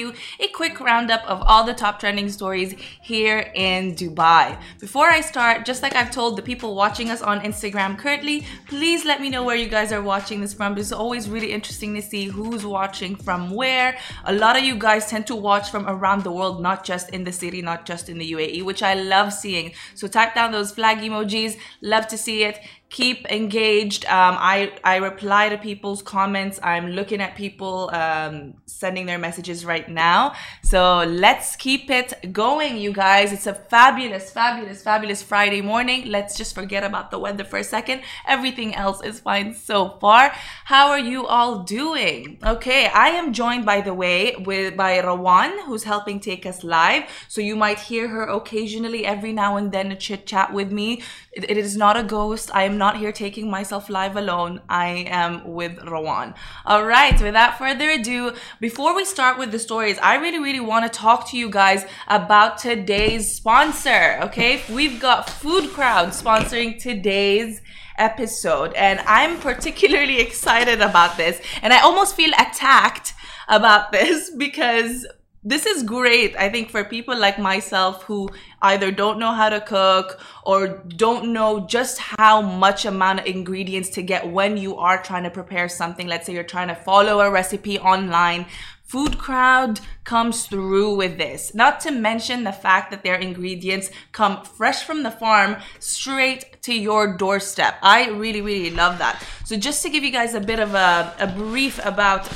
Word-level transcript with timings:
You 0.00 0.14
a 0.40 0.48
quick 0.48 0.80
roundup 0.80 1.22
of 1.30 1.40
all 1.42 1.62
the 1.64 1.74
top 1.74 2.00
trending 2.00 2.28
stories 2.28 2.74
here 3.02 3.52
in 3.54 3.94
Dubai. 3.94 4.58
Before 4.80 5.08
I 5.08 5.20
start, 5.20 5.64
just 5.64 5.82
like 5.82 5.94
I've 5.94 6.10
told 6.10 6.36
the 6.36 6.42
people 6.42 6.74
watching 6.74 7.10
us 7.10 7.22
on 7.22 7.40
Instagram 7.40 7.96
currently, 7.96 8.44
please 8.66 9.04
let 9.04 9.20
me 9.20 9.28
know 9.30 9.44
where 9.44 9.56
you 9.56 9.68
guys 9.68 9.92
are 9.92 10.02
watching 10.02 10.40
this 10.40 10.54
from. 10.54 10.76
It's 10.78 10.90
always 10.90 11.28
really 11.28 11.52
interesting 11.52 11.94
to 11.94 12.02
see 12.02 12.24
who's 12.24 12.64
watching 12.66 13.14
from 13.14 13.50
where. 13.50 13.96
A 14.24 14.32
lot 14.32 14.56
of 14.58 14.64
you 14.64 14.76
guys 14.76 15.06
tend 15.06 15.26
to 15.28 15.36
watch 15.36 15.70
from 15.70 15.86
around 15.86 16.24
the 16.24 16.32
world, 16.32 16.60
not 16.60 16.84
just 16.84 17.10
in 17.10 17.24
the 17.24 17.32
city, 17.32 17.62
not 17.62 17.84
just 17.84 18.08
in 18.08 18.18
the 18.18 18.32
UAE, 18.32 18.64
which 18.64 18.82
I 18.82 18.94
love 18.94 19.32
seeing. 19.32 19.72
So 19.94 20.08
type 20.08 20.34
down 20.34 20.50
those 20.52 20.72
flag 20.72 20.98
emojis. 20.98 21.56
Love 21.82 22.08
to 22.08 22.18
see 22.18 22.42
it 22.44 22.58
keep 22.90 23.24
engaged. 23.30 24.04
Um, 24.06 24.36
I 24.38 24.72
I 24.82 24.96
reply 24.96 25.48
to 25.48 25.58
people's 25.58 26.02
comments. 26.02 26.58
I'm 26.62 26.88
looking 26.88 27.20
at 27.20 27.36
people 27.36 27.88
um, 27.92 28.54
sending 28.66 29.06
their 29.06 29.18
messages 29.18 29.64
right 29.64 29.88
now. 29.88 30.34
So 30.62 31.04
let's 31.04 31.54
keep 31.56 31.88
it 31.88 32.32
going, 32.32 32.76
you 32.76 32.92
guys. 32.92 33.32
It's 33.32 33.46
a 33.46 33.54
fabulous, 33.54 34.30
fabulous, 34.30 34.82
fabulous 34.82 35.22
Friday 35.22 35.62
morning. 35.62 36.08
Let's 36.08 36.36
just 36.36 36.54
forget 36.54 36.82
about 36.82 37.10
the 37.12 37.18
weather 37.18 37.44
for 37.44 37.58
a 37.58 37.64
second. 37.64 38.02
Everything 38.26 38.74
else 38.74 39.02
is 39.02 39.20
fine 39.20 39.54
so 39.54 39.96
far. 40.00 40.32
How 40.64 40.88
are 40.88 40.98
you 40.98 41.26
all 41.26 41.62
doing? 41.62 42.38
Okay, 42.44 42.86
I 42.88 43.08
am 43.10 43.32
joined 43.32 43.64
by 43.64 43.80
the 43.82 43.94
way 43.94 44.34
with 44.44 44.76
by 44.76 45.00
Rawan, 45.00 45.64
who's 45.64 45.84
helping 45.84 46.18
take 46.18 46.44
us 46.44 46.64
live. 46.64 47.04
So 47.28 47.40
you 47.40 47.54
might 47.54 47.78
hear 47.78 48.08
her 48.08 48.24
occasionally 48.24 49.06
every 49.06 49.32
now 49.32 49.56
and 49.56 49.70
then 49.70 49.92
a 49.92 49.96
chit 49.96 50.26
chat 50.26 50.52
with 50.52 50.72
me. 50.72 51.02
It, 51.32 51.56
is 51.56 51.76
not 51.76 51.96
a 51.96 52.02
ghost. 52.02 52.50
I 52.52 52.64
am 52.64 52.76
not 52.76 52.96
here 52.96 53.12
taking 53.12 53.48
myself 53.48 53.88
live 53.88 54.16
alone. 54.16 54.62
I 54.68 55.06
am 55.08 55.52
with 55.52 55.76
Rawan. 55.78 56.34
All 56.66 56.84
right, 56.84 57.20
without 57.22 57.56
further 57.56 57.88
ado, 57.88 58.34
before 58.58 58.96
we 58.96 59.04
start 59.04 59.38
with 59.38 59.52
the 59.52 59.60
stories, 59.60 59.96
I 59.98 60.16
really, 60.16 60.40
really 60.40 60.58
want 60.58 60.92
to 60.92 60.98
talk 60.98 61.30
to 61.30 61.38
you 61.38 61.48
guys 61.48 61.84
about 62.08 62.58
today's 62.58 63.32
sponsor. 63.32 64.18
Okay, 64.22 64.62
we've 64.68 64.98
got 64.98 65.30
Food 65.30 65.70
Crowd 65.70 66.08
sponsoring 66.08 66.82
today's 66.82 67.60
episode, 67.96 68.72
and 68.74 68.98
I'm 69.06 69.38
particularly 69.38 70.18
excited 70.26 70.80
about 70.80 71.16
this. 71.16 71.40
And 71.62 71.72
I 71.72 71.80
almost 71.80 72.16
feel 72.16 72.32
attacked 72.32 73.14
about 73.46 73.92
this 73.92 74.30
because 74.36 75.06
this 75.42 75.64
is 75.64 75.82
great 75.82 76.36
i 76.36 76.50
think 76.50 76.68
for 76.68 76.84
people 76.84 77.16
like 77.16 77.38
myself 77.38 78.02
who 78.02 78.28
either 78.62 78.90
don't 78.90 79.18
know 79.18 79.32
how 79.32 79.48
to 79.48 79.60
cook 79.60 80.20
or 80.44 80.68
don't 80.96 81.32
know 81.32 81.66
just 81.66 81.98
how 81.98 82.42
much 82.42 82.84
amount 82.84 83.20
of 83.20 83.26
ingredients 83.26 83.88
to 83.88 84.02
get 84.02 84.30
when 84.30 84.56
you 84.56 84.76
are 84.76 85.02
trying 85.02 85.24
to 85.24 85.30
prepare 85.30 85.68
something. 85.68 86.06
Let's 86.06 86.26
say 86.26 86.34
you're 86.34 86.44
trying 86.44 86.68
to 86.68 86.74
follow 86.74 87.20
a 87.20 87.30
recipe 87.30 87.78
online. 87.78 88.46
Food 88.82 89.18
crowd 89.18 89.78
comes 90.02 90.46
through 90.46 90.96
with 90.96 91.16
this. 91.16 91.54
Not 91.54 91.78
to 91.80 91.92
mention 91.92 92.42
the 92.42 92.52
fact 92.52 92.90
that 92.90 93.04
their 93.04 93.14
ingredients 93.14 93.90
come 94.10 94.44
fresh 94.44 94.82
from 94.82 95.04
the 95.04 95.12
farm 95.12 95.56
straight 95.78 96.60
to 96.62 96.74
your 96.74 97.16
doorstep. 97.16 97.76
I 97.82 98.08
really 98.08 98.42
really 98.42 98.70
love 98.70 98.98
that. 98.98 99.24
So 99.44 99.56
just 99.56 99.82
to 99.84 99.90
give 99.90 100.02
you 100.02 100.10
guys 100.10 100.34
a 100.34 100.40
bit 100.40 100.58
of 100.58 100.74
a, 100.74 101.14
a 101.20 101.28
brief 101.28 101.78
about 101.86 102.28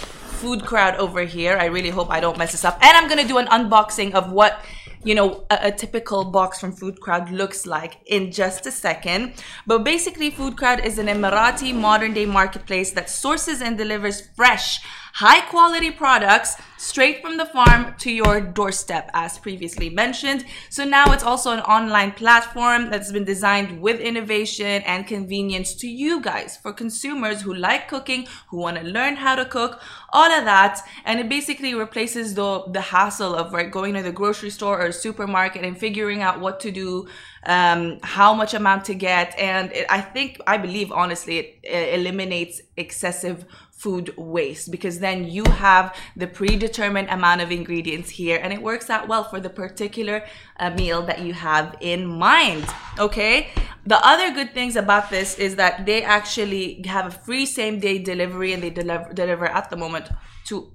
food 0.45 0.67
crowd 0.67 0.95
over 0.97 1.23
here. 1.23 1.57
I 1.57 1.67
really 1.77 1.89
hope 1.89 2.11
I 2.11 2.21
don't 2.21 2.37
mess 2.37 2.53
this 2.53 2.67
up. 2.67 2.77
And 2.83 2.95
I'm 2.99 3.09
gonna 3.09 3.27
do 3.27 3.39
an 3.39 3.47
unboxing 3.47 4.13
of 4.13 4.31
what 4.31 4.61
you 5.03 5.15
know 5.15 5.47
a, 5.51 5.69
a, 5.69 5.73
typical 5.73 6.25
box 6.25 6.61
from 6.61 6.73
food 6.73 7.01
crowd 7.01 7.31
looks 7.31 7.67
like 7.67 7.93
in 8.07 8.33
just 8.33 8.65
a 8.65 8.71
second 8.71 9.35
but 9.67 9.85
basically 9.85 10.31
food 10.31 10.57
crowd 10.57 10.81
is 10.81 10.97
an 10.97 11.09
emirati 11.15 11.75
modern 11.75 12.15
day 12.15 12.25
marketplace 12.25 12.93
that 12.93 13.11
sources 13.11 13.61
and 13.61 13.77
delivers 13.77 14.19
fresh 14.35 14.81
high 15.15 15.41
quality 15.43 15.93
products 15.93 16.57
straight 16.77 17.23
from 17.23 17.37
the 17.37 17.47
farm 17.47 17.95
to 17.99 18.11
your 18.11 18.41
doorstep, 18.41 19.09
as 19.15 19.39
previously 19.39 19.89
mentioned. 19.89 20.45
So 20.71 20.85
now 20.85 21.13
it's 21.13 21.23
also 21.23 21.53
an 21.53 21.61
online 21.61 22.13
platform 22.13 22.91
that's 22.91 23.13
been 23.13 23.25
designed 23.25 23.81
with 23.81 24.01
innovation 24.01 24.83
and 24.83 25.07
convenience 25.07 25.75
to 25.77 25.87
you 25.87 26.21
guys 26.21 26.57
for 26.57 26.73
consumers 26.73 27.43
who 27.43 27.55
like 27.55 27.87
cooking, 27.87 28.27
who 28.49 28.59
want 28.59 28.77
to 28.77 28.83
learn 28.83 29.15
how 29.15 29.37
to 29.37 29.45
cook, 29.45 29.81
all 30.13 30.31
of 30.31 30.45
that. 30.47 30.81
And 31.05 31.21
it 31.21 31.29
basically 31.29 31.75
replaces 31.75 32.35
the, 32.35 32.65
the 32.73 32.81
hassle 32.81 33.37
of 33.37 33.53
right, 33.53 33.71
going 33.71 33.95
to 33.95 34.03
the 34.03 34.13
grocery 34.13 34.51
store 34.51 34.85
or 34.85 34.91
supermarket 34.91 35.65
and 35.65 35.79
figuring 35.79 36.23
out 36.23 36.41
what 36.41 36.59
to 36.61 36.73
do, 36.73 37.07
um, 37.47 38.01
how 38.03 38.35
much 38.35 38.53
amount 38.53 38.85
to 38.87 38.95
get. 38.95 39.39
And 39.39 39.71
it, 39.73 39.87
I 39.89 40.01
think, 40.01 40.41
I 40.47 40.59
believe 40.59 40.91
honestly, 40.91 41.39
it, 41.39 41.61
it 41.63 42.01
eliminates 42.01 42.61
excessive 42.77 43.45
food 43.85 44.17
waste 44.17 44.71
because 44.71 44.99
then 44.99 45.19
you 45.37 45.45
have 45.45 45.95
the 46.17 46.27
predetermined 46.27 47.09
amount 47.11 47.43
of 47.43 47.53
ingredients 47.53 48.09
here 48.09 48.41
and 48.43 48.51
it 48.51 48.63
works 48.63 48.89
out 48.89 49.07
well 49.07 49.25
for 49.25 49.39
the 49.41 49.51
particular 49.51 50.25
uh, 50.59 50.71
meal 50.71 51.03
that 51.03 51.21
you 51.21 51.35
have 51.35 51.77
in 51.83 52.07
mind 52.07 52.67
okay? 52.99 53.51
The 53.87 54.01
other 54.13 54.33
good 54.33 54.55
things 54.55 54.77
about 54.77 55.11
this 55.11 55.39
is 55.39 55.57
that 55.57 55.85
they 55.85 56.03
actually 56.03 56.83
have 56.87 57.07
a 57.07 57.11
free 57.11 57.45
same 57.45 57.79
day 57.79 57.99
delivery 57.99 58.55
and 58.55 58.63
they 58.63 58.71
deliver 58.71 59.13
deliver 59.13 59.47
at 59.47 59.69
the 59.69 59.77
moment 59.77 60.09
to 60.47 60.73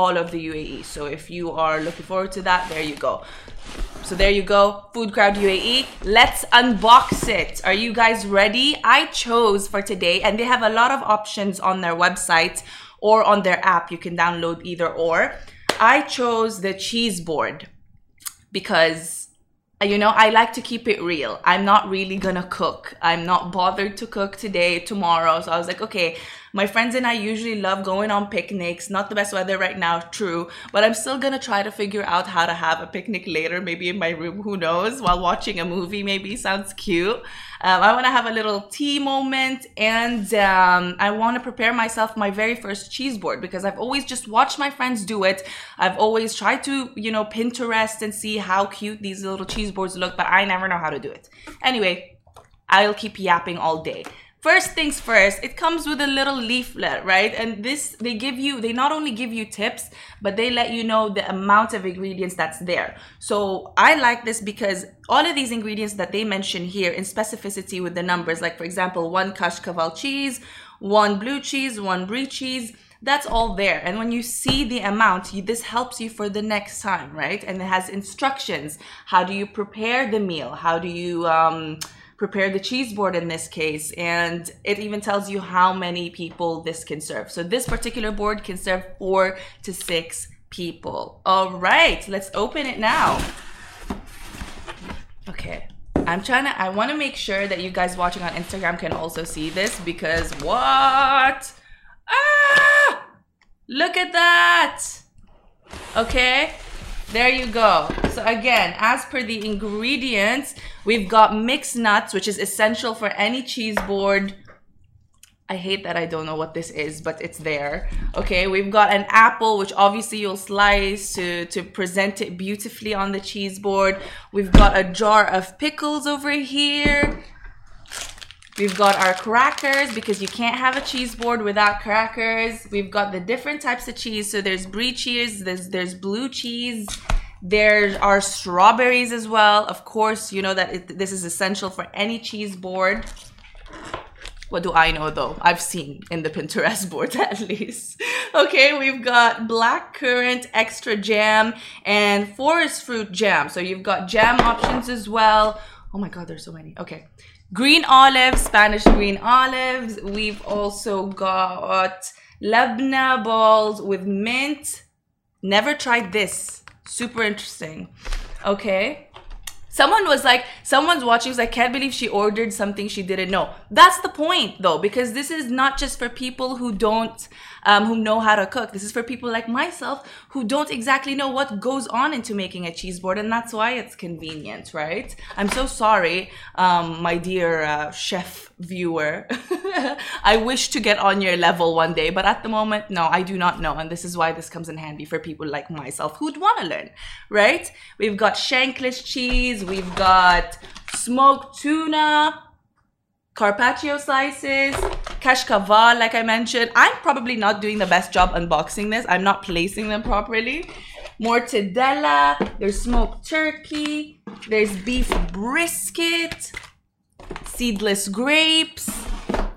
all 0.00 0.16
of 0.16 0.30
the 0.30 0.40
UAE. 0.50 0.84
So 0.84 1.00
if 1.04 1.30
you 1.36 1.50
are 1.64 1.78
looking 1.86 2.06
forward 2.10 2.32
to 2.32 2.42
that, 2.48 2.68
there 2.70 2.82
you 2.82 2.96
go. 2.96 3.22
So 4.02 4.14
there 4.14 4.30
you 4.38 4.42
go, 4.42 4.62
Food 4.94 5.12
Crowd 5.12 5.34
UAE. 5.34 5.86
Let's 6.18 6.44
unbox 6.60 7.28
it. 7.28 7.60
Are 7.68 7.78
you 7.84 7.92
guys 7.92 8.26
ready? 8.26 8.68
I 8.82 9.06
chose 9.06 9.68
for 9.68 9.82
today, 9.82 10.22
and 10.22 10.38
they 10.38 10.48
have 10.54 10.62
a 10.62 10.70
lot 10.80 10.90
of 10.90 11.00
options 11.02 11.60
on 11.60 11.82
their 11.82 11.94
website 11.94 12.62
or 13.00 13.22
on 13.32 13.42
their 13.42 13.60
app. 13.64 13.92
You 13.92 13.98
can 13.98 14.16
download 14.16 14.64
either 14.64 14.88
or. 14.88 15.34
I 15.78 16.00
chose 16.16 16.62
the 16.62 16.74
cheese 16.74 17.20
board 17.20 17.68
because 18.50 19.20
uh, 19.82 19.86
you 19.86 19.96
know, 19.96 20.12
I 20.24 20.28
like 20.28 20.52
to 20.54 20.60
keep 20.60 20.88
it 20.88 21.00
real. 21.02 21.40
I'm 21.42 21.64
not 21.64 21.88
really 21.88 22.16
gonna 22.16 22.46
cook. 22.50 22.94
I'm 23.00 23.24
not 23.24 23.50
bothered 23.50 23.96
to 23.98 24.06
cook 24.06 24.36
today, 24.36 24.80
tomorrow. 24.80 25.40
So 25.40 25.52
I 25.52 25.58
was 25.58 25.68
like, 25.68 25.80
okay, 25.80 26.18
my 26.52 26.66
friends 26.66 26.94
and 26.94 27.06
I 27.06 27.12
usually 27.12 27.60
love 27.60 27.84
going 27.84 28.10
on 28.10 28.28
picnics. 28.28 28.90
Not 28.90 29.08
the 29.08 29.14
best 29.14 29.32
weather 29.32 29.58
right 29.58 29.78
now, 29.78 30.00
true, 30.00 30.48
but 30.72 30.82
I'm 30.82 30.94
still 30.94 31.18
gonna 31.18 31.38
try 31.38 31.62
to 31.62 31.70
figure 31.70 32.02
out 32.04 32.26
how 32.26 32.46
to 32.46 32.54
have 32.54 32.80
a 32.80 32.86
picnic 32.86 33.24
later, 33.26 33.60
maybe 33.60 33.88
in 33.88 33.98
my 33.98 34.10
room, 34.10 34.42
who 34.42 34.56
knows, 34.56 35.00
while 35.00 35.20
watching 35.20 35.60
a 35.60 35.64
movie, 35.64 36.02
maybe 36.02 36.36
sounds 36.36 36.72
cute. 36.72 37.16
Um, 37.62 37.82
I 37.82 37.92
wanna 37.92 38.10
have 38.10 38.26
a 38.26 38.32
little 38.32 38.62
tea 38.62 38.98
moment 38.98 39.66
and 39.76 40.32
um, 40.34 40.96
I 40.98 41.10
wanna 41.10 41.40
prepare 41.40 41.72
myself 41.72 42.16
my 42.16 42.30
very 42.30 42.54
first 42.54 42.90
cheese 42.90 43.16
board 43.18 43.40
because 43.40 43.64
I've 43.64 43.78
always 43.78 44.04
just 44.04 44.26
watched 44.28 44.58
my 44.58 44.70
friends 44.70 45.04
do 45.04 45.24
it. 45.24 45.46
I've 45.78 45.98
always 45.98 46.34
tried 46.34 46.64
to, 46.64 46.90
you 46.96 47.12
know, 47.12 47.24
Pinterest 47.24 48.02
and 48.02 48.14
see 48.14 48.38
how 48.38 48.66
cute 48.66 49.02
these 49.02 49.24
little 49.24 49.46
cheese 49.46 49.70
boards 49.70 49.96
look, 49.96 50.16
but 50.16 50.26
I 50.26 50.44
never 50.44 50.66
know 50.68 50.78
how 50.78 50.90
to 50.90 50.98
do 50.98 51.10
it. 51.10 51.28
Anyway, 51.62 52.16
I'll 52.68 52.94
keep 52.94 53.18
yapping 53.18 53.58
all 53.58 53.82
day 53.82 54.04
first 54.40 54.70
things 54.70 54.98
first 54.98 55.38
it 55.42 55.56
comes 55.56 55.86
with 55.86 56.00
a 56.00 56.06
little 56.06 56.36
leaflet 56.36 57.04
right? 57.04 57.34
And 57.34 57.62
this 57.62 57.96
they 58.00 58.14
give 58.14 58.38
you 58.38 58.60
they 58.60 58.72
not 58.72 58.92
only 58.92 59.10
give 59.10 59.32
you 59.32 59.44
tips 59.44 59.90
but 60.22 60.36
they 60.36 60.50
let 60.50 60.72
you 60.72 60.82
know 60.84 61.08
the 61.10 61.28
amount 61.28 61.74
of 61.74 61.84
ingredients 61.84 62.34
that's 62.34 62.58
there. 62.60 62.96
So 63.18 63.72
i 63.76 63.94
like 63.94 64.24
this 64.24 64.40
because 64.40 64.86
all 65.08 65.24
of 65.24 65.34
these 65.34 65.52
ingredients 65.52 65.94
that 65.94 66.12
they 66.12 66.24
mention 66.24 66.64
here 66.64 66.92
in 66.92 67.04
specificity 67.04 67.82
with 67.82 67.94
the 67.94 68.02
numbers 68.02 68.40
like 68.40 68.56
for 68.56 68.64
example 68.64 69.10
one 69.10 69.32
kashkaval 69.32 69.96
cheese 69.96 70.40
one 70.78 71.18
blue 71.18 71.40
cheese 71.40 71.80
one 71.80 72.06
brie 72.06 72.26
cheese 72.26 72.72
that's 73.02 73.26
all 73.26 73.54
there. 73.54 73.80
And 73.82 73.98
when 73.98 74.12
you 74.12 74.22
see 74.22 74.64
the 74.64 74.80
amount 74.80 75.32
you, 75.32 75.40
this 75.42 75.62
helps 75.62 76.00
you 76.00 76.10
for 76.10 76.28
the 76.28 76.42
next 76.42 76.82
time 76.82 77.14
right? 77.16 77.42
And 77.42 77.60
it 77.60 77.64
has 77.64 77.88
instructions. 77.88 78.78
How 79.06 79.24
do 79.24 79.32
you 79.32 79.46
prepare 79.46 80.10
the 80.10 80.20
meal? 80.20 80.50
How 80.50 80.78
do 80.78 80.88
you 80.88 81.26
um, 81.26 81.78
prepare 82.20 82.50
the 82.50 82.60
cheese 82.60 82.92
board 82.92 83.16
in 83.16 83.28
this 83.28 83.48
case 83.48 83.92
and 83.92 84.52
it 84.62 84.78
even 84.78 85.00
tells 85.00 85.30
you 85.30 85.40
how 85.40 85.72
many 85.72 86.10
people 86.10 86.60
this 86.60 86.84
can 86.84 87.00
serve. 87.00 87.32
So 87.32 87.42
this 87.42 87.66
particular 87.66 88.12
board 88.12 88.44
can 88.44 88.58
serve 88.58 88.84
four 88.98 89.38
to 89.62 89.72
six 89.72 90.28
people. 90.50 91.22
All 91.24 91.52
right 91.52 92.06
let's 92.08 92.30
open 92.34 92.66
it 92.66 92.78
now. 92.78 93.18
Okay 95.30 95.66
i'm 96.06 96.22
trying 96.22 96.44
to 96.44 96.60
i 96.60 96.68
want 96.68 96.90
to 96.90 96.96
make 96.96 97.14
sure 97.14 97.46
that 97.46 97.60
you 97.60 97.68
guys 97.68 97.94
watching 97.96 98.22
on 98.22 98.30
instagram 98.30 98.78
can 98.78 98.90
also 98.90 99.22
see 99.22 99.50
this 99.50 99.78
because 99.80 100.32
what? 100.42 101.52
Ah! 102.08 103.06
Look 103.68 103.96
at 103.96 104.12
that! 104.12 104.82
Okay 105.96 106.54
there 107.12 107.28
you 107.28 107.46
go. 107.46 107.88
So 108.10 108.24
again, 108.24 108.74
as 108.78 109.04
per 109.04 109.22
the 109.22 109.44
ingredients, 109.44 110.54
we've 110.84 111.08
got 111.08 111.36
mixed 111.36 111.76
nuts, 111.76 112.14
which 112.14 112.28
is 112.28 112.38
essential 112.38 112.94
for 112.94 113.08
any 113.08 113.42
cheese 113.42 113.76
board. 113.86 114.34
I 115.48 115.56
hate 115.56 115.82
that 115.82 115.96
I 115.96 116.06
don't 116.06 116.26
know 116.26 116.36
what 116.36 116.54
this 116.54 116.70
is, 116.70 117.00
but 117.00 117.20
it's 117.20 117.38
there. 117.38 117.90
Okay, 118.14 118.46
we've 118.46 118.70
got 118.70 118.94
an 118.94 119.04
apple, 119.08 119.58
which 119.58 119.72
obviously 119.76 120.18
you'll 120.18 120.36
slice 120.36 121.12
to, 121.14 121.46
to 121.46 121.64
present 121.64 122.20
it 122.20 122.36
beautifully 122.36 122.94
on 122.94 123.10
the 123.10 123.18
cheese 123.18 123.58
board. 123.58 124.00
We've 124.32 124.52
got 124.52 124.78
a 124.78 124.84
jar 124.84 125.26
of 125.26 125.58
pickles 125.58 126.06
over 126.06 126.30
here. 126.30 127.24
We've 128.60 128.76
got 128.76 128.96
our 128.96 129.14
crackers 129.14 129.94
because 129.94 130.20
you 130.20 130.28
can't 130.28 130.54
have 130.54 130.76
a 130.76 130.82
cheese 130.82 131.14
board 131.14 131.40
without 131.40 131.80
crackers. 131.80 132.68
We've 132.70 132.90
got 132.90 133.10
the 133.10 133.18
different 133.18 133.62
types 133.62 133.88
of 133.88 133.96
cheese. 133.96 134.30
So 134.30 134.42
there's 134.42 134.66
brie 134.66 134.92
cheese, 134.92 135.42
there's, 135.42 135.70
there's 135.70 135.94
blue 135.94 136.28
cheese, 136.28 136.86
there 137.40 137.98
are 138.02 138.20
strawberries 138.20 139.12
as 139.12 139.26
well. 139.26 139.64
Of 139.64 139.86
course, 139.86 140.30
you 140.30 140.42
know 140.42 140.52
that 140.52 140.74
it, 140.74 140.98
this 140.98 141.10
is 141.10 141.24
essential 141.24 141.70
for 141.70 141.86
any 141.94 142.18
cheese 142.18 142.54
board. 142.54 143.06
What 144.50 144.62
do 144.62 144.74
I 144.74 144.90
know 144.90 145.08
though? 145.08 145.38
I've 145.40 145.62
seen 145.62 146.02
in 146.10 146.22
the 146.22 146.28
Pinterest 146.28 146.90
board 146.90 147.16
at 147.16 147.40
least. 147.40 148.02
Okay, 148.34 148.78
we've 148.78 149.02
got 149.02 149.48
black 149.48 149.94
currant 149.94 150.48
extra 150.52 150.96
jam 150.96 151.54
and 151.86 152.36
forest 152.36 152.82
fruit 152.82 153.10
jam. 153.10 153.48
So 153.48 153.60
you've 153.60 153.82
got 153.82 154.06
jam 154.06 154.38
options 154.38 154.90
as 154.90 155.08
well. 155.08 155.58
Oh 155.94 155.98
my 155.98 156.10
god, 156.10 156.28
there's 156.28 156.44
so 156.44 156.52
many. 156.52 156.74
Okay. 156.78 157.06
Green 157.52 157.84
olives, 157.84 158.42
Spanish 158.42 158.84
green 158.84 159.18
olives. 159.18 160.00
We've 160.02 160.40
also 160.46 161.06
got 161.06 162.12
labna 162.40 163.24
balls 163.24 163.82
with 163.82 164.02
mint. 164.06 164.84
Never 165.42 165.74
tried 165.74 166.12
this. 166.12 166.62
Super 166.86 167.22
interesting. 167.24 167.88
Okay. 168.46 169.09
Someone 169.80 170.06
was 170.06 170.24
like, 170.24 170.44
someone's 170.62 171.02
watching, 171.02 171.30
was 171.30 171.38
like, 171.38 171.52
can't 171.52 171.72
believe 171.72 171.94
she 171.94 172.06
ordered 172.06 172.52
something 172.52 172.86
she 172.86 173.02
didn't 173.02 173.30
know. 173.30 173.54
That's 173.70 173.98
the 174.02 174.10
point, 174.10 174.60
though, 174.60 174.76
because 174.76 175.14
this 175.14 175.30
is 175.30 175.50
not 175.50 175.78
just 175.78 175.98
for 175.98 176.10
people 176.10 176.56
who 176.56 176.70
don't, 176.70 177.26
um, 177.64 177.86
who 177.86 177.96
know 177.96 178.20
how 178.20 178.36
to 178.36 178.46
cook. 178.46 178.72
This 178.72 178.84
is 178.84 178.92
for 178.92 179.02
people 179.02 179.30
like 179.30 179.48
myself 179.48 180.06
who 180.28 180.44
don't 180.44 180.70
exactly 180.70 181.14
know 181.14 181.28
what 181.28 181.60
goes 181.60 181.86
on 181.86 182.12
into 182.12 182.34
making 182.34 182.66
a 182.66 182.74
cheese 182.74 183.00
board, 183.00 183.16
and 183.16 183.32
that's 183.32 183.54
why 183.54 183.70
it's 183.72 183.94
convenient, 183.94 184.74
right? 184.74 185.16
I'm 185.38 185.48
so 185.48 185.64
sorry, 185.64 186.30
um, 186.56 187.00
my 187.00 187.16
dear 187.16 187.62
uh, 187.62 187.90
chef 187.90 188.50
viewer. 188.60 189.26
I 190.22 190.36
wish 190.44 190.68
to 190.68 190.80
get 190.80 190.98
on 190.98 191.22
your 191.22 191.36
level 191.36 191.74
one 191.74 191.94
day, 191.94 192.10
but 192.10 192.26
at 192.26 192.42
the 192.42 192.48
moment, 192.48 192.90
no, 192.90 193.08
I 193.10 193.22
do 193.22 193.38
not 193.38 193.60
know. 193.60 193.74
And 193.74 193.90
this 193.90 194.04
is 194.04 194.16
why 194.16 194.32
this 194.32 194.50
comes 194.50 194.68
in 194.68 194.76
handy 194.76 195.06
for 195.06 195.18
people 195.18 195.48
like 195.48 195.70
myself 195.70 196.18
who'd 196.18 196.36
want 196.36 196.60
to 196.60 196.66
learn, 196.66 196.90
right? 197.30 197.70
We've 197.98 198.16
got 198.16 198.34
shanklish 198.34 199.04
cheese, 199.04 199.64
we've 199.70 199.94
got 199.94 200.58
smoked 200.96 201.60
tuna, 201.60 202.42
carpaccio 203.34 203.98
slices, 203.98 204.74
kashkaval, 205.22 205.96
like 205.98 206.16
I 206.16 206.22
mentioned. 206.22 206.72
I'm 206.74 206.92
probably 206.96 207.36
not 207.36 207.60
doing 207.62 207.78
the 207.78 207.86
best 207.86 208.12
job 208.12 208.32
unboxing 208.32 208.90
this. 208.90 209.06
I'm 209.08 209.22
not 209.22 209.42
placing 209.44 209.88
them 209.88 210.02
properly. 210.02 210.68
Mortadella, 211.22 212.58
there's 212.58 212.80
smoked 212.80 213.28
turkey, 213.28 214.20
there's 214.48 214.76
beef 214.78 215.08
brisket, 215.32 216.50
seedless 217.44 218.08
grapes, 218.08 218.90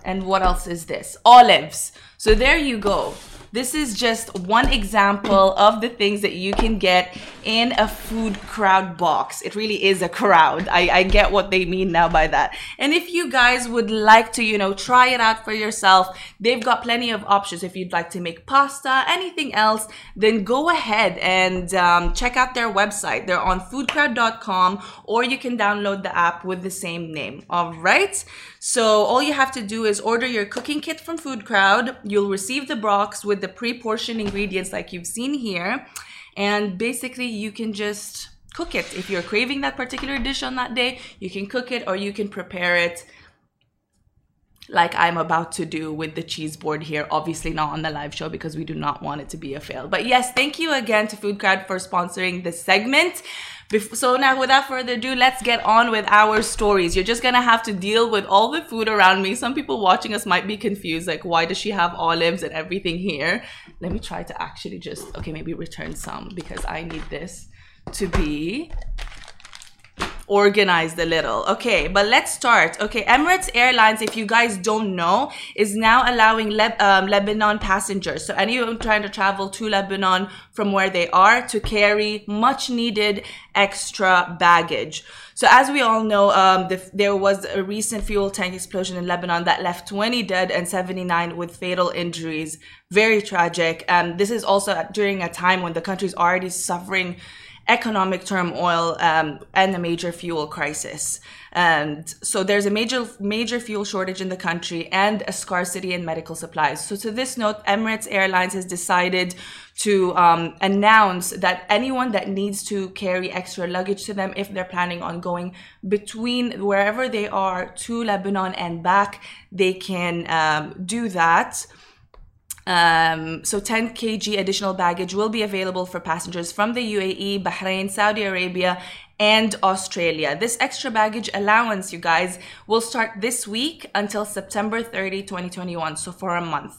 and 0.05 0.23
what 0.27 0.43
else 0.43 0.67
is 0.67 0.85
this? 0.85 1.17
Olives. 1.25 1.91
So 2.17 2.35
there 2.35 2.57
you 2.57 2.77
go. 2.77 3.15
This 3.53 3.75
is 3.75 3.93
just 3.93 4.33
one 4.39 4.69
example 4.73 5.53
of 5.53 5.79
the 5.79 5.87
things 5.87 6.21
that 6.21 6.33
you 6.33 6.53
can 6.53 6.79
get 6.79 7.15
in 7.43 7.71
a 7.77 7.87
food 7.87 8.41
crowd 8.41 8.97
box. 8.97 9.43
It 9.43 9.53
really 9.53 9.83
is 9.83 10.01
a 10.01 10.09
crowd. 10.09 10.67
I, 10.69 10.89
I 10.89 11.03
get 11.03 11.31
what 11.31 11.51
they 11.51 11.63
mean 11.65 11.91
now 11.91 12.09
by 12.09 12.25
that. 12.25 12.57
And 12.79 12.93
if 12.93 13.13
you 13.13 13.29
guys 13.29 13.69
would 13.69 13.91
like 13.91 14.33
to, 14.33 14.43
you 14.43 14.57
know, 14.57 14.73
try 14.73 15.09
it 15.09 15.21
out 15.21 15.45
for 15.45 15.53
yourself, 15.53 16.17
they've 16.39 16.63
got 16.63 16.81
plenty 16.81 17.11
of 17.11 17.23
options. 17.25 17.61
If 17.61 17.75
you'd 17.75 17.91
like 17.93 18.09
to 18.11 18.19
make 18.19 18.47
pasta, 18.47 19.03
anything 19.07 19.53
else, 19.53 19.87
then 20.15 20.43
go 20.43 20.71
ahead 20.71 21.19
and 21.19 21.71
um, 21.75 22.13
check 22.15 22.35
out 22.35 22.55
their 22.55 22.73
website. 22.73 23.27
They're 23.27 23.39
on 23.39 23.59
foodcrowd.com 23.59 24.81
or 25.03 25.23
you 25.23 25.37
can 25.37 25.59
download 25.59 26.01
the 26.01 26.17
app 26.17 26.43
with 26.43 26.63
the 26.63 26.71
same 26.71 27.13
name. 27.13 27.43
All 27.51 27.71
right. 27.75 28.25
So 28.65 29.03
all 29.03 29.21
you 29.21 29.33
have 29.33 29.51
to 29.51 29.61
do 29.61 29.83
is 29.83 29.99
order 29.99 30.25
your 30.25 30.45
cooking 30.45 30.79
kit 30.79 31.01
from 31.01 31.17
Food 31.17 31.43
Crowd. 31.43 31.97
You'll 32.01 32.29
receive 32.29 32.69
the 32.69 32.77
box 32.77 33.25
with 33.25 33.41
the 33.41 33.49
pre-portioned 33.49 34.21
ingredients 34.21 34.71
like 34.71 34.93
you've 34.93 35.05
seen 35.05 35.33
here. 35.33 35.85
And 36.37 36.77
basically 36.77 37.25
you 37.25 37.51
can 37.51 37.73
just 37.73 38.29
cook 38.53 38.73
it. 38.73 38.97
If 38.97 39.09
you're 39.09 39.21
craving 39.21 39.59
that 39.61 39.75
particular 39.75 40.17
dish 40.17 40.43
on 40.43 40.55
that 40.55 40.75
day, 40.75 41.01
you 41.19 41.29
can 41.29 41.47
cook 41.47 41.73
it 41.73 41.85
or 41.87 41.97
you 41.97 42.13
can 42.13 42.29
prepare 42.29 42.77
it 42.77 43.05
like 44.69 44.95
I'm 44.95 45.17
about 45.17 45.51
to 45.53 45.65
do 45.65 45.91
with 45.91 46.15
the 46.15 46.23
cheese 46.23 46.55
board 46.55 46.83
here. 46.83 47.05
Obviously 47.11 47.51
not 47.51 47.73
on 47.73 47.81
the 47.81 47.89
live 47.89 48.15
show 48.15 48.29
because 48.29 48.55
we 48.55 48.63
do 48.63 48.75
not 48.75 49.03
want 49.03 49.19
it 49.19 49.27
to 49.29 49.37
be 49.37 49.55
a 49.55 49.59
fail. 49.59 49.89
But 49.89 50.05
yes, 50.05 50.31
thank 50.31 50.57
you 50.57 50.73
again 50.73 51.09
to 51.09 51.17
Food 51.17 51.37
Crowd 51.37 51.67
for 51.67 51.75
sponsoring 51.79 52.45
this 52.45 52.61
segment. 52.61 53.23
So 53.93 54.17
now, 54.17 54.39
without 54.39 54.67
further 54.67 54.93
ado, 54.93 55.15
let's 55.15 55.41
get 55.41 55.63
on 55.65 55.89
with 55.89 56.05
our 56.07 56.41
stories. 56.41 56.95
You're 56.95 57.05
just 57.05 57.23
gonna 57.23 57.41
have 57.41 57.63
to 57.63 57.73
deal 57.73 58.09
with 58.09 58.25
all 58.25 58.51
the 58.51 58.61
food 58.61 58.87
around 58.87 59.23
me. 59.23 59.33
Some 59.33 59.55
people 59.55 59.81
watching 59.81 60.13
us 60.13 60.25
might 60.25 60.45
be 60.45 60.57
confused, 60.57 61.07
like, 61.07 61.25
why 61.25 61.45
does 61.45 61.57
she 61.57 61.71
have 61.71 61.93
olives 61.95 62.43
and 62.43 62.53
everything 62.53 62.99
here? 62.99 63.43
Let 63.79 63.91
me 63.91 63.99
try 63.99 64.23
to 64.23 64.41
actually 64.41 64.77
just, 64.79 65.15
okay, 65.17 65.31
maybe 65.31 65.53
return 65.53 65.95
some 65.95 66.29
because 66.35 66.63
I 66.65 66.83
need 66.83 67.03
this 67.09 67.47
to 67.93 68.07
be 68.07 68.71
organized 70.33 70.97
a 70.97 71.05
little. 71.05 71.45
Okay, 71.45 71.87
but 71.87 72.07
let's 72.07 72.31
start. 72.33 72.81
Okay, 72.81 73.03
Emirates 73.03 73.51
Airlines, 73.53 74.01
if 74.01 74.17
you 74.17 74.25
guys 74.25 74.57
don't 74.57 74.95
know, 74.95 75.31
is 75.55 75.75
now 75.75 76.11
allowing 76.11 76.49
Le- 76.49 76.75
um, 76.79 77.05
Lebanon 77.05 77.59
passengers, 77.59 78.25
so 78.25 78.33
anyone 78.33 78.79
trying 78.79 79.03
to 79.03 79.09
travel 79.09 79.47
to 79.51 79.69
Lebanon 79.69 80.27
from 80.51 80.71
where 80.71 80.89
they 80.89 81.07
are, 81.11 81.45
to 81.47 81.59
carry 81.59 82.23
much 82.27 82.71
needed 82.71 83.23
extra 83.53 84.35
baggage. 84.39 85.03
So 85.35 85.47
as 85.49 85.69
we 85.69 85.81
all 85.81 86.03
know, 86.03 86.31
um, 86.31 86.67
the, 86.67 86.81
there 86.93 87.15
was 87.15 87.45
a 87.45 87.63
recent 87.63 88.03
fuel 88.03 88.31
tank 88.31 88.55
explosion 88.55 88.97
in 88.97 89.05
Lebanon 89.05 89.43
that 89.43 89.61
left 89.61 89.87
20 89.87 90.23
dead 90.23 90.49
and 90.49 90.67
79 90.67 91.37
with 91.37 91.55
fatal 91.55 91.89
injuries. 91.89 92.57
Very 92.91 93.21
tragic. 93.21 93.83
And 93.87 94.19
this 94.19 94.31
is 94.31 94.43
also 94.43 94.87
during 94.91 95.21
a 95.21 95.29
time 95.29 95.61
when 95.61 95.73
the 95.73 95.81
country 95.81 96.07
is 96.07 96.15
already 96.15 96.49
suffering 96.49 97.17
economic 97.67 98.25
turmoil 98.25 98.97
um, 98.99 99.39
and 99.53 99.73
a 99.73 99.79
major 99.79 100.11
fuel 100.11 100.47
crisis. 100.47 101.19
And 101.53 102.09
so 102.21 102.43
there's 102.43 102.65
a 102.65 102.71
major, 102.71 103.07
major 103.19 103.59
fuel 103.59 103.85
shortage 103.85 104.21
in 104.21 104.29
the 104.29 104.35
country 104.35 104.87
and 104.91 105.23
a 105.27 105.31
scarcity 105.31 105.93
in 105.93 106.03
medical 106.03 106.35
supplies. 106.35 106.85
So 106.85 106.95
to 106.97 107.11
this 107.11 107.37
note, 107.37 107.63
Emirates 107.65 108.07
Airlines 108.09 108.53
has 108.53 108.65
decided 108.65 109.35
to 109.79 110.15
um, 110.15 110.55
announce 110.61 111.29
that 111.29 111.65
anyone 111.69 112.11
that 112.11 112.27
needs 112.27 112.63
to 112.65 112.89
carry 112.89 113.31
extra 113.31 113.67
luggage 113.67 114.03
to 114.05 114.13
them, 114.13 114.33
if 114.35 114.51
they're 114.51 114.65
planning 114.65 115.01
on 115.01 115.21
going 115.21 115.55
between 115.87 116.63
wherever 116.63 117.07
they 117.07 117.27
are 117.27 117.69
to 117.75 118.03
Lebanon 118.03 118.53
and 118.55 118.83
back, 118.83 119.23
they 119.51 119.73
can 119.73 120.29
um, 120.29 120.83
do 120.85 121.07
that. 121.09 121.65
Um, 122.65 123.43
so 123.43 123.59
10 123.59 123.89
kg 123.89 124.39
additional 124.39 124.73
baggage 124.73 125.13
will 125.13 125.29
be 125.29 125.41
available 125.41 125.85
for 125.85 125.99
passengers 125.99 126.51
from 126.51 126.73
the 126.73 126.93
UAE, 126.95 127.43
Bahrain, 127.43 127.89
Saudi 127.89 128.23
Arabia, 128.23 128.81
and 129.19 129.55
Australia. 129.63 130.37
This 130.39 130.57
extra 130.59 130.89
baggage 130.89 131.29
allowance, 131.33 131.93
you 131.93 131.99
guys, 131.99 132.39
will 132.67 132.81
start 132.81 133.21
this 133.21 133.47
week 133.47 133.89
until 133.93 134.25
September 134.25 134.81
30, 134.81 135.23
2021. 135.23 135.97
So 135.97 136.11
for 136.11 136.35
a 136.35 136.41
month. 136.41 136.75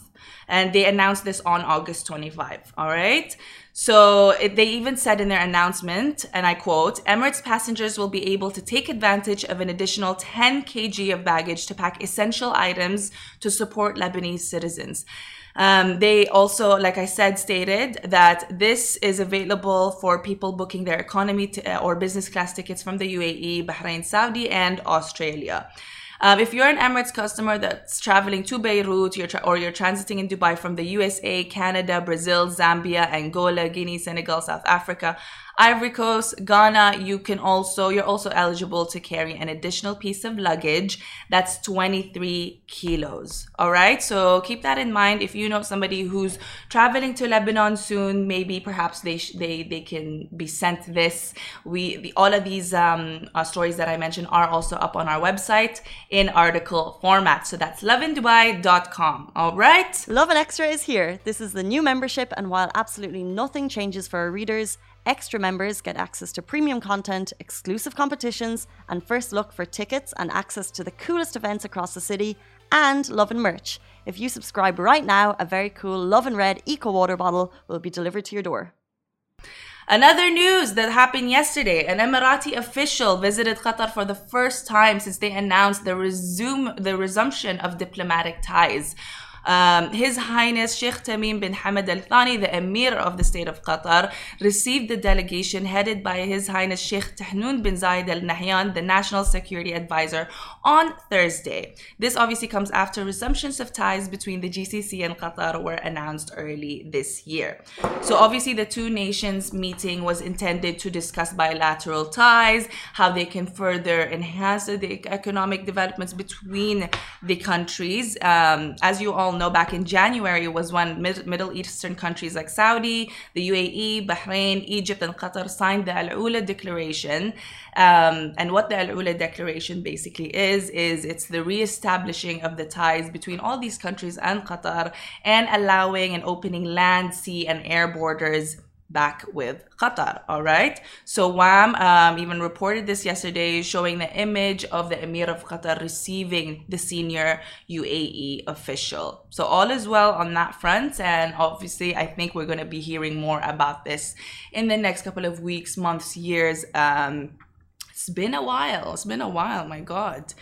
And 0.48 0.72
they 0.72 0.84
announced 0.84 1.24
this 1.24 1.40
on 1.40 1.62
August 1.62 2.06
25. 2.06 2.74
All 2.76 2.88
right. 2.88 3.34
So 3.72 4.30
it, 4.30 4.56
they 4.56 4.68
even 4.68 4.96
said 4.96 5.20
in 5.20 5.28
their 5.28 5.40
announcement, 5.40 6.26
and 6.32 6.46
I 6.46 6.54
quote, 6.54 7.04
Emirates 7.06 7.42
passengers 7.42 7.98
will 7.98 8.08
be 8.08 8.32
able 8.32 8.50
to 8.52 8.62
take 8.62 8.88
advantage 8.88 9.44
of 9.44 9.60
an 9.60 9.68
additional 9.68 10.14
10 10.14 10.62
kg 10.62 11.12
of 11.12 11.24
baggage 11.24 11.66
to 11.66 11.74
pack 11.74 12.02
essential 12.02 12.52
items 12.54 13.10
to 13.40 13.50
support 13.50 13.96
Lebanese 13.96 14.40
citizens. 14.40 15.04
Um, 15.56 16.00
they 16.00 16.26
also, 16.26 16.76
like 16.76 16.98
I 16.98 17.04
said, 17.04 17.38
stated 17.38 18.00
that 18.04 18.44
this 18.50 18.96
is 18.96 19.20
available 19.20 19.92
for 19.92 20.18
people 20.18 20.52
booking 20.52 20.84
their 20.84 20.98
economy 20.98 21.52
uh, 21.64 21.76
or 21.76 21.94
business 21.94 22.28
class 22.28 22.52
tickets 22.52 22.82
from 22.82 22.98
the 22.98 23.14
UAE, 23.14 23.66
Bahrain, 23.66 24.04
Saudi, 24.04 24.50
and 24.50 24.80
Australia. 24.84 25.68
Um, 26.20 26.40
if 26.40 26.54
you're 26.54 26.66
an 26.66 26.78
Emirates 26.78 27.12
customer 27.12 27.58
that's 27.58 28.00
traveling 28.00 28.44
to 28.44 28.58
Beirut 28.58 29.16
you're 29.16 29.26
tra- 29.26 29.42
or 29.44 29.56
you're 29.56 29.72
transiting 29.72 30.18
in 30.18 30.28
Dubai 30.28 30.56
from 30.56 30.74
the 30.76 30.84
USA, 30.84 31.44
Canada, 31.44 32.00
Brazil, 32.00 32.48
Zambia, 32.48 33.10
Angola, 33.12 33.68
Guinea, 33.68 33.98
Senegal, 33.98 34.40
South 34.40 34.62
Africa, 34.64 35.16
Ivory 35.56 35.90
Coast, 35.90 36.34
Ghana, 36.44 36.98
you 37.00 37.18
can 37.18 37.38
also, 37.38 37.88
you're 37.88 38.04
also 38.04 38.30
eligible 38.30 38.86
to 38.86 38.98
carry 38.98 39.34
an 39.34 39.48
additional 39.48 39.94
piece 39.94 40.24
of 40.24 40.36
luggage 40.36 40.98
that's 41.30 41.58
23 41.58 42.62
kilos. 42.66 43.48
All 43.58 43.70
right. 43.70 44.02
So 44.02 44.40
keep 44.40 44.62
that 44.62 44.78
in 44.78 44.92
mind. 44.92 45.22
If 45.22 45.34
you 45.34 45.48
know 45.48 45.62
somebody 45.62 46.02
who's 46.02 46.38
traveling 46.68 47.14
to 47.14 47.28
Lebanon 47.28 47.76
soon, 47.76 48.26
maybe 48.26 48.58
perhaps 48.58 49.00
they, 49.00 49.18
sh- 49.18 49.32
they, 49.32 49.62
they 49.62 49.80
can 49.80 50.28
be 50.36 50.48
sent 50.48 50.92
this. 50.92 51.34
We, 51.64 51.98
the, 51.98 52.12
all 52.16 52.34
of 52.34 52.42
these 52.42 52.74
um, 52.74 53.28
uh, 53.34 53.44
stories 53.44 53.76
that 53.76 53.88
I 53.88 53.96
mentioned 53.96 54.26
are 54.30 54.48
also 54.48 54.76
up 54.76 54.96
on 54.96 55.06
our 55.08 55.20
website 55.20 55.80
in 56.10 56.30
article 56.30 56.98
format. 57.00 57.46
So 57.46 57.56
that's 57.56 57.82
lovindubai.com. 57.82 59.32
All 59.36 59.56
right. 59.56 60.04
Lovin 60.08 60.36
Extra 60.36 60.66
is 60.66 60.82
here. 60.82 61.20
This 61.22 61.40
is 61.40 61.52
the 61.52 61.62
new 61.62 61.82
membership, 61.82 62.32
and 62.36 62.50
while 62.50 62.70
absolutely 62.74 63.22
nothing 63.22 63.68
changes 63.68 64.08
for 64.08 64.18
our 64.18 64.30
readers, 64.30 64.78
extra 65.06 65.38
members 65.38 65.80
get 65.80 65.96
access 65.96 66.32
to 66.32 66.42
premium 66.42 66.80
content, 66.80 67.32
exclusive 67.38 67.94
competitions, 67.94 68.66
and 68.88 69.02
first 69.02 69.32
look 69.32 69.52
for 69.52 69.64
tickets 69.64 70.14
and 70.16 70.30
access 70.30 70.70
to 70.72 70.84
the 70.84 70.90
coolest 70.90 71.36
events 71.36 71.64
across 71.64 71.94
the 71.94 72.00
city, 72.00 72.36
and 72.72 73.08
Lovin 73.08 73.40
merch. 73.40 73.80
If 74.06 74.18
you 74.18 74.28
subscribe 74.28 74.78
right 74.78 75.04
now, 75.04 75.36
a 75.38 75.44
very 75.44 75.70
cool 75.70 75.98
Lovin 75.98 76.36
Red 76.36 76.62
Eco 76.66 76.92
Water 76.92 77.16
bottle 77.16 77.52
will 77.68 77.78
be 77.78 77.90
delivered 77.90 78.24
to 78.26 78.36
your 78.36 78.42
door. 78.42 78.72
Another 79.86 80.30
news 80.30 80.72
that 80.74 80.92
happened 80.92 81.30
yesterday, 81.30 81.84
an 81.84 81.98
Emirati 81.98 82.56
official 82.56 83.18
visited 83.18 83.58
Qatar 83.58 83.90
for 83.90 84.06
the 84.06 84.14
first 84.14 84.66
time 84.66 84.98
since 84.98 85.18
they 85.18 85.30
announced 85.30 85.84
the 85.84 85.94
resume 85.94 86.74
the 86.78 86.96
resumption 86.96 87.60
of 87.60 87.76
diplomatic 87.76 88.36
ties. 88.42 88.96
Um, 89.46 89.90
His 89.92 90.16
Highness 90.16 90.74
Sheikh 90.76 91.04
Tamim 91.04 91.40
bin 91.40 91.54
Hamad 91.54 91.88
Al 91.88 92.00
Thani, 92.00 92.36
the 92.36 92.54
Emir 92.56 92.94
of 92.94 93.16
the 93.16 93.24
state 93.24 93.48
of 93.48 93.62
Qatar, 93.62 94.12
received 94.40 94.88
the 94.88 94.96
delegation 94.96 95.64
headed 95.66 96.02
by 96.02 96.18
His 96.20 96.48
Highness 96.48 96.80
Sheikh 96.80 97.16
Tahnoon 97.16 97.62
bin 97.62 97.74
Zayed 97.74 98.08
Al 98.08 98.20
Nahyan, 98.20 98.74
the 98.74 98.82
National 98.82 99.24
Security 99.24 99.72
Advisor, 99.72 100.28
on 100.64 100.94
Thursday. 101.10 101.74
This 101.98 102.16
obviously 102.16 102.48
comes 102.48 102.70
after 102.70 103.04
resumptions 103.04 103.60
of 103.60 103.72
ties 103.72 104.08
between 104.08 104.40
the 104.40 104.48
GCC 104.48 105.04
and 105.04 105.16
Qatar 105.16 105.62
were 105.62 105.74
announced 105.74 106.32
early 106.36 106.86
this 106.90 107.26
year. 107.26 107.60
So, 108.00 108.16
obviously, 108.16 108.54
the 108.54 108.64
two 108.64 108.88
nations 108.90 109.52
meeting 109.52 110.02
was 110.04 110.20
intended 110.20 110.78
to 110.80 110.90
discuss 110.90 111.32
bilateral 111.32 112.06
ties, 112.06 112.68
how 112.94 113.10
they 113.10 113.26
can 113.26 113.46
further 113.46 114.02
enhance 114.02 114.66
the 114.66 115.06
economic 115.08 115.66
developments 115.66 116.12
between 116.12 116.88
the 117.22 117.36
countries. 117.36 118.16
Um, 118.22 118.76
as 118.82 119.00
you 119.00 119.12
all 119.12 119.32
know, 119.38 119.50
back 119.50 119.72
in 119.72 119.84
January 119.84 120.48
was 120.48 120.72
when 120.72 121.00
Mid- 121.00 121.26
Middle 121.26 121.52
Eastern 121.52 121.94
countries 121.94 122.34
like 122.34 122.48
Saudi, 122.48 123.10
the 123.34 123.48
UAE, 123.48 124.06
Bahrain, 124.06 124.64
Egypt, 124.66 125.02
and 125.02 125.16
Qatar 125.16 125.48
signed 125.48 125.86
the 125.86 125.92
Al 125.92 126.08
Ula 126.18 126.42
Declaration. 126.42 127.32
Um, 127.76 128.32
and 128.38 128.52
what 128.52 128.68
the 128.70 128.78
Al 128.78 128.88
Ula 128.88 129.14
Declaration 129.14 129.82
basically 129.82 130.34
is, 130.34 130.70
is 130.70 131.04
it's 131.04 131.26
the 131.26 131.42
re-establishing 131.42 132.42
of 132.42 132.56
the 132.56 132.64
ties 132.64 133.10
between 133.10 133.40
all 133.40 133.58
these 133.58 133.78
countries 133.78 134.18
and 134.18 134.42
Qatar 134.42 134.92
and 135.24 135.48
allowing 135.50 136.14
and 136.14 136.24
opening 136.24 136.64
land, 136.64 137.14
sea, 137.14 137.46
and 137.46 137.62
air 137.64 137.88
borders 137.88 138.56
back 138.94 139.26
with 139.34 139.64
Qatar. 139.76 140.22
All 140.28 140.42
right. 140.42 140.80
So 141.04 141.28
WAM 141.28 141.74
um, 141.74 142.18
even 142.18 142.40
reported 142.40 142.86
this 142.86 143.04
yesterday, 143.04 143.60
showing 143.60 143.98
the 143.98 144.10
image 144.16 144.64
of 144.66 144.88
the 144.88 145.02
Emir 145.02 145.28
of 145.28 145.44
Qatar 145.44 145.78
receiving 145.82 146.64
the 146.70 146.78
senior 146.78 147.42
UAE 147.68 148.44
official. 148.46 149.26
So 149.28 149.44
all 149.44 149.70
is 149.70 149.86
well 149.86 150.12
on 150.12 150.32
that 150.34 150.54
front, 150.60 150.98
and 151.00 151.34
obviously, 151.36 151.94
I 151.94 152.06
think 152.06 152.34
we're 152.34 152.46
going 152.46 152.64
to 152.66 152.72
be 152.76 152.80
hearing 152.80 153.16
more 153.16 153.40
about 153.40 153.84
this 153.84 154.14
in 154.52 154.68
the 154.68 154.78
next 154.78 155.02
couple 155.02 155.26
of 155.26 155.40
weeks, 155.40 155.76
months, 155.76 156.16
years. 156.16 156.64
Um, 156.74 157.36
it's 157.90 158.08
been 158.08 158.34
a 158.34 158.42
while. 158.42 158.94
It's 158.94 159.04
been 159.04 159.20
a 159.20 159.28
while. 159.28 159.66
My 159.66 159.80
God. 159.80 160.32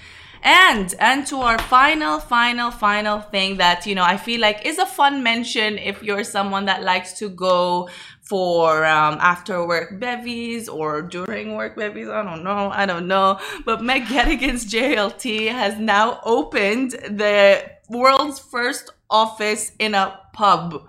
And 0.43 0.93
and 0.99 1.25
to 1.29 1.37
our 1.37 1.59
final, 1.59 2.19
final, 2.19 2.73
final 2.73 3.21
thing 3.21 3.59
that 3.59 3.87
you 3.87 3.95
know 3.95 4.03
I 4.03 4.17
feel 4.17 4.41
like 4.41 4.67
is 4.67 4.79
a 4.79 4.87
fun 4.87 5.23
mention 5.23 5.79
if 5.79 6.03
you're 6.03 6.25
someone 6.25 6.65
that 6.65 6.83
likes 6.83 7.17
to 7.21 7.29
go 7.29 7.89
for 8.33 8.83
um, 8.87 9.19
after 9.21 9.67
work 9.67 10.01
bevies 10.01 10.67
or 10.67 11.03
during 11.03 11.55
work 11.55 11.77
bevies. 11.77 12.09
I 12.09 12.23
don't 12.23 12.43
know. 12.43 12.71
I 12.73 12.87
don't 12.87 13.07
know. 13.07 13.39
But 13.67 13.81
McGettigan's 13.81 14.65
JLT 14.65 15.51
has 15.51 15.79
now 15.79 16.19
opened 16.25 16.93
the 16.93 17.63
world's 17.91 18.39
first 18.39 18.89
office 19.11 19.73
in 19.79 19.95
a 19.95 20.19
pub 20.33 20.83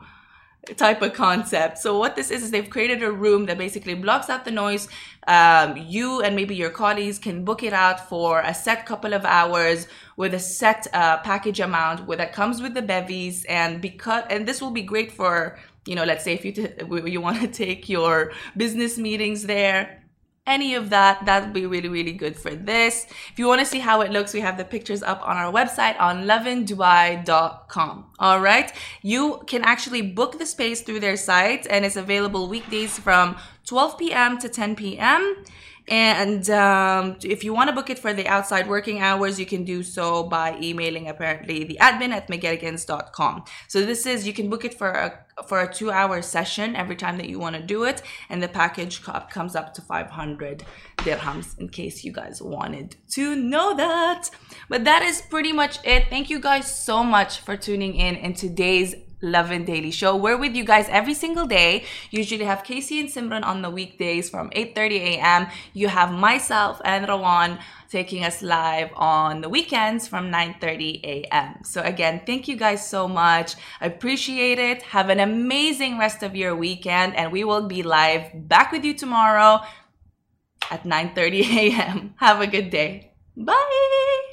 type 0.78 1.02
of 1.02 1.12
concept. 1.12 1.80
So 1.80 2.00
what 2.00 2.16
this 2.16 2.32
is 2.32 2.44
is 2.44 2.52
they've 2.52 2.70
created 2.70 3.04
a 3.04 3.12
room 3.12 3.48
that 3.48 3.58
basically 3.58 3.96
blocks 3.96 4.30
out 4.30 4.46
the 4.46 4.52
noise. 4.52 4.88
Um, 5.28 5.76
you 5.76 6.22
and 6.22 6.38
maybe 6.38 6.56
your 6.56 6.70
colleagues 6.70 7.20
can 7.20 7.44
book 7.44 7.62
it 7.62 7.74
out 7.74 8.08
for 8.08 8.40
a 8.40 8.54
set 8.54 8.86
couple 8.86 9.14
of 9.14 9.26
hours 9.26 9.88
with 10.16 10.34
a 10.34 10.40
set 10.40 10.88
uh, 10.94 11.18
package 11.18 11.60
amount 11.60 12.08
where 12.08 12.18
that 12.18 12.32
comes 12.32 12.62
with 12.62 12.74
the 12.74 12.82
bevies 12.82 13.44
and 13.50 13.82
because 13.82 14.24
and 14.30 14.48
this 14.48 14.62
will 14.62 14.72
be 14.72 14.82
great 14.82 15.12
for 15.12 15.58
you 15.86 15.96
know 15.96 16.04
let's 16.04 16.24
say 16.24 16.34
if 16.34 16.46
you 16.46 16.52
t- 16.52 16.70
you 17.06 17.22
want 17.22 17.40
to 17.40 17.48
take 17.66 17.90
your 17.90 18.32
business 18.56 18.98
meetings 18.98 19.44
there 19.44 20.04
any 20.46 20.75
of 20.75 20.90
that 20.90 21.25
that 21.25 21.44
would 21.44 21.54
be 21.54 21.66
really 21.66 21.88
really 21.88 22.12
good 22.12 22.36
for 22.36 22.54
this. 22.54 23.06
If 23.32 23.40
you 23.40 23.48
want 23.48 23.62
to 23.62 23.66
see 23.66 23.80
how 23.80 24.02
it 24.02 24.12
looks 24.12 24.34
we 24.34 24.42
have 24.42 24.58
the 24.58 24.66
pictures 24.66 25.02
up 25.02 25.25
on 25.25 25.38
our 25.38 25.52
website 25.52 26.00
on 26.00 26.25
lovindubai.com 26.25 28.06
all 28.20 28.40
right? 28.42 28.72
You 29.02 29.42
can 29.48 29.63
actually 29.63 30.02
book 30.02 30.40
the 30.40 30.46
space 30.46 30.82
through 30.82 31.00
their 31.00 31.16
site 31.16 31.66
and 31.70 31.86
it's 31.86 31.96
available 31.96 32.50
weekdays 32.50 33.00
from 33.00 33.38
12 33.66 33.98
p.m 33.98 34.38
to 34.40 34.50
10 34.50 34.75
p.m 34.75 35.46
and 35.88 36.50
um, 36.50 37.18
if 37.24 37.44
you 37.44 37.54
want 37.54 37.70
to 37.70 37.75
book 37.75 37.90
it 37.90 38.00
for 38.00 38.13
the 38.13 38.28
outside 38.28 38.68
working 38.68 39.02
hours, 39.02 39.40
you 39.40 39.46
can 39.46 39.63
do 39.63 39.84
so 39.84 40.24
by 40.24 40.58
emailing 40.62 41.10
apparently 41.10 41.63
the 41.66 41.78
admin 41.82 42.12
at 42.12 42.30
mcgettigans.com. 42.30 43.44
So 43.68 43.86
this 43.86 44.06
is, 44.06 44.25
you 44.25 44.34
can 44.34 44.50
book 44.50 44.63
it 44.63 44.74
for 44.78 44.92
a 44.92 45.20
for 45.48 45.62
a 45.62 45.74
two 45.74 45.92
hour 45.92 46.22
session 46.22 46.75
every 46.75 46.96
time 46.96 47.18
that 47.18 47.28
you 47.28 47.40
want 47.40 47.56
to 47.56 47.62
do 47.62 47.86
it 47.86 48.02
and 48.30 48.42
the 48.42 48.48
package 48.48 49.02
comes 49.02 49.56
up 49.56 49.74
to 49.74 49.82
500 49.82 50.63
dirhams 50.98 51.58
in 51.58 51.70
case 51.70 52.04
you 52.04 52.12
guys 52.12 52.40
wanted 52.40 52.96
to 53.10 53.36
know 53.36 53.75
that 53.75 54.30
but 54.70 54.84
that 54.84 55.02
is 55.02 55.24
pretty 55.24 55.52
much 55.52 55.80
it 55.84 56.06
thank 56.10 56.30
you 56.30 56.40
guys 56.40 56.84
so 56.84 57.04
much 57.04 57.40
for 57.40 57.58
tuning 57.58 57.96
in 57.96 58.16
in 58.16 58.34
today's 58.34 58.94
Lovin 59.24 59.63
Daily 59.63 59.89
Show. 59.89 60.15
We're 60.15 60.38
with 60.38 60.53
you 60.53 60.63
guys 60.63 60.88
every 60.89 61.13
single 61.15 61.48
day. 61.48 61.86
Usually 62.12 62.44
have 62.44 62.63
Casey 62.63 63.00
and 63.00 63.10
Simran 63.10 63.44
on 63.44 63.63
the 63.63 63.72
weekdays 63.72 64.30
from 64.30 64.51
8:30 64.51 65.18
a.m. 65.18 65.48
You 65.74 65.88
have 65.88 66.12
myself 66.12 66.82
and 66.84 67.08
Rawan 67.08 67.58
taking 67.89 68.25
us 68.25 68.42
live 68.42 68.89
on 68.96 69.42
the 69.42 69.50
weekends 69.50 70.08
from 70.08 70.30
9:30 70.30 71.01
a.m. 71.03 71.63
So 71.63 71.82
again, 71.82 72.22
thank 72.25 72.48
you 72.48 72.58
guys 72.58 72.88
so 72.88 73.08
much. 73.08 73.56
I 73.80 73.88
appreciate 73.88 74.60
it. 74.60 74.84
Have 74.92 75.10
an 75.10 75.20
amazing 75.20 75.98
rest 75.98 76.22
of 76.22 76.36
your 76.36 76.56
weekend 76.56 77.15
and 77.15 77.32
we 77.32 77.44
will 77.44 77.68
be 77.68 77.82
live 77.82 78.30
back 78.36 78.72
with 78.72 78.84
you 78.84 78.94
tomorrow 78.94 79.62
at 80.70 80.84
9:30 80.84 81.48
a.m. 81.63 82.13
Have 82.25 82.42
a 82.42 82.48
good 82.48 82.70
day. 82.70 83.13
Bye. 83.38 84.33